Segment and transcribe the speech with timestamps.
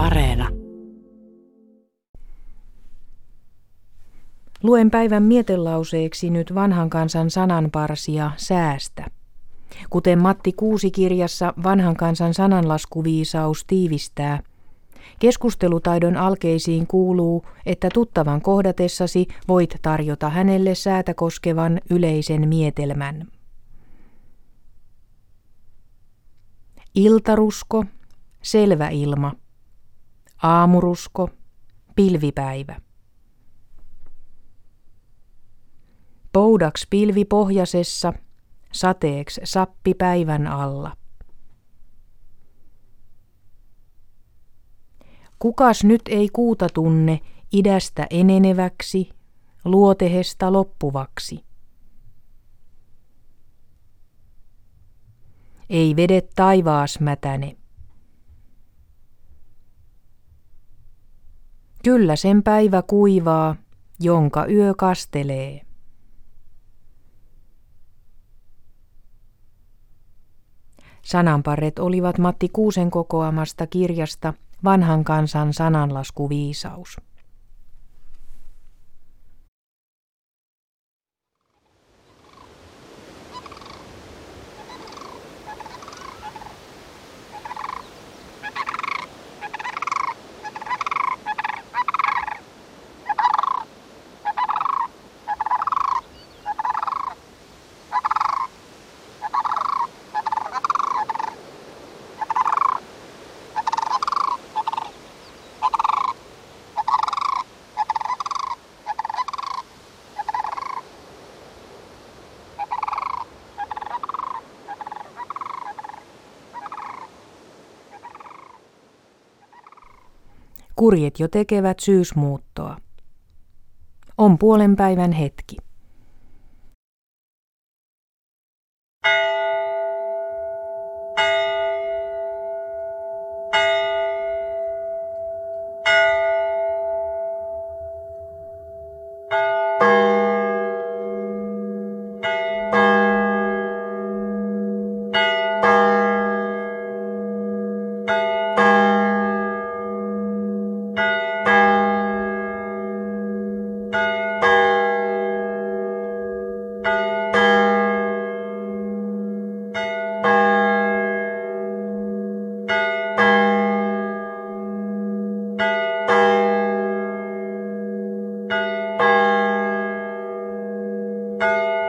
[0.00, 0.48] Areena.
[4.62, 9.06] Luen päivän mietelauseeksi nyt vanhan kansan sananparsia säästä.
[9.90, 14.42] Kuten Matti Kuusi kirjassa vanhan kansan sananlaskuviisaus tiivistää,
[15.18, 23.26] keskustelutaidon alkeisiin kuuluu, että tuttavan kohdatessasi voit tarjota hänelle säätä koskevan yleisen mietelmän.
[26.94, 27.84] Iltarusko,
[28.42, 29.32] selvä ilma,
[30.42, 31.28] aamurusko,
[31.94, 32.80] pilvipäivä.
[36.32, 38.12] Poudaks pilvi pohjasessa,
[38.72, 40.96] sateeks sappi päivän alla.
[45.38, 47.20] Kukas nyt ei kuuta tunne
[47.52, 49.08] idästä eneneväksi,
[49.64, 51.44] luotehesta loppuvaksi.
[55.70, 57.59] Ei vedet taivaas mätäne.
[61.84, 63.56] Kyllä sen päivä kuivaa,
[64.00, 65.60] jonka yö kastelee.
[71.02, 76.96] Sananparret olivat Matti Kuusen kokoamasta kirjasta Vanhan kansan sananlaskuviisaus.
[120.80, 122.76] Kurjet jo tekevät syysmuuttoa.
[124.18, 125.56] On puolen päivän hetki.
[165.60, 165.80] thank
[171.42, 171.79] you.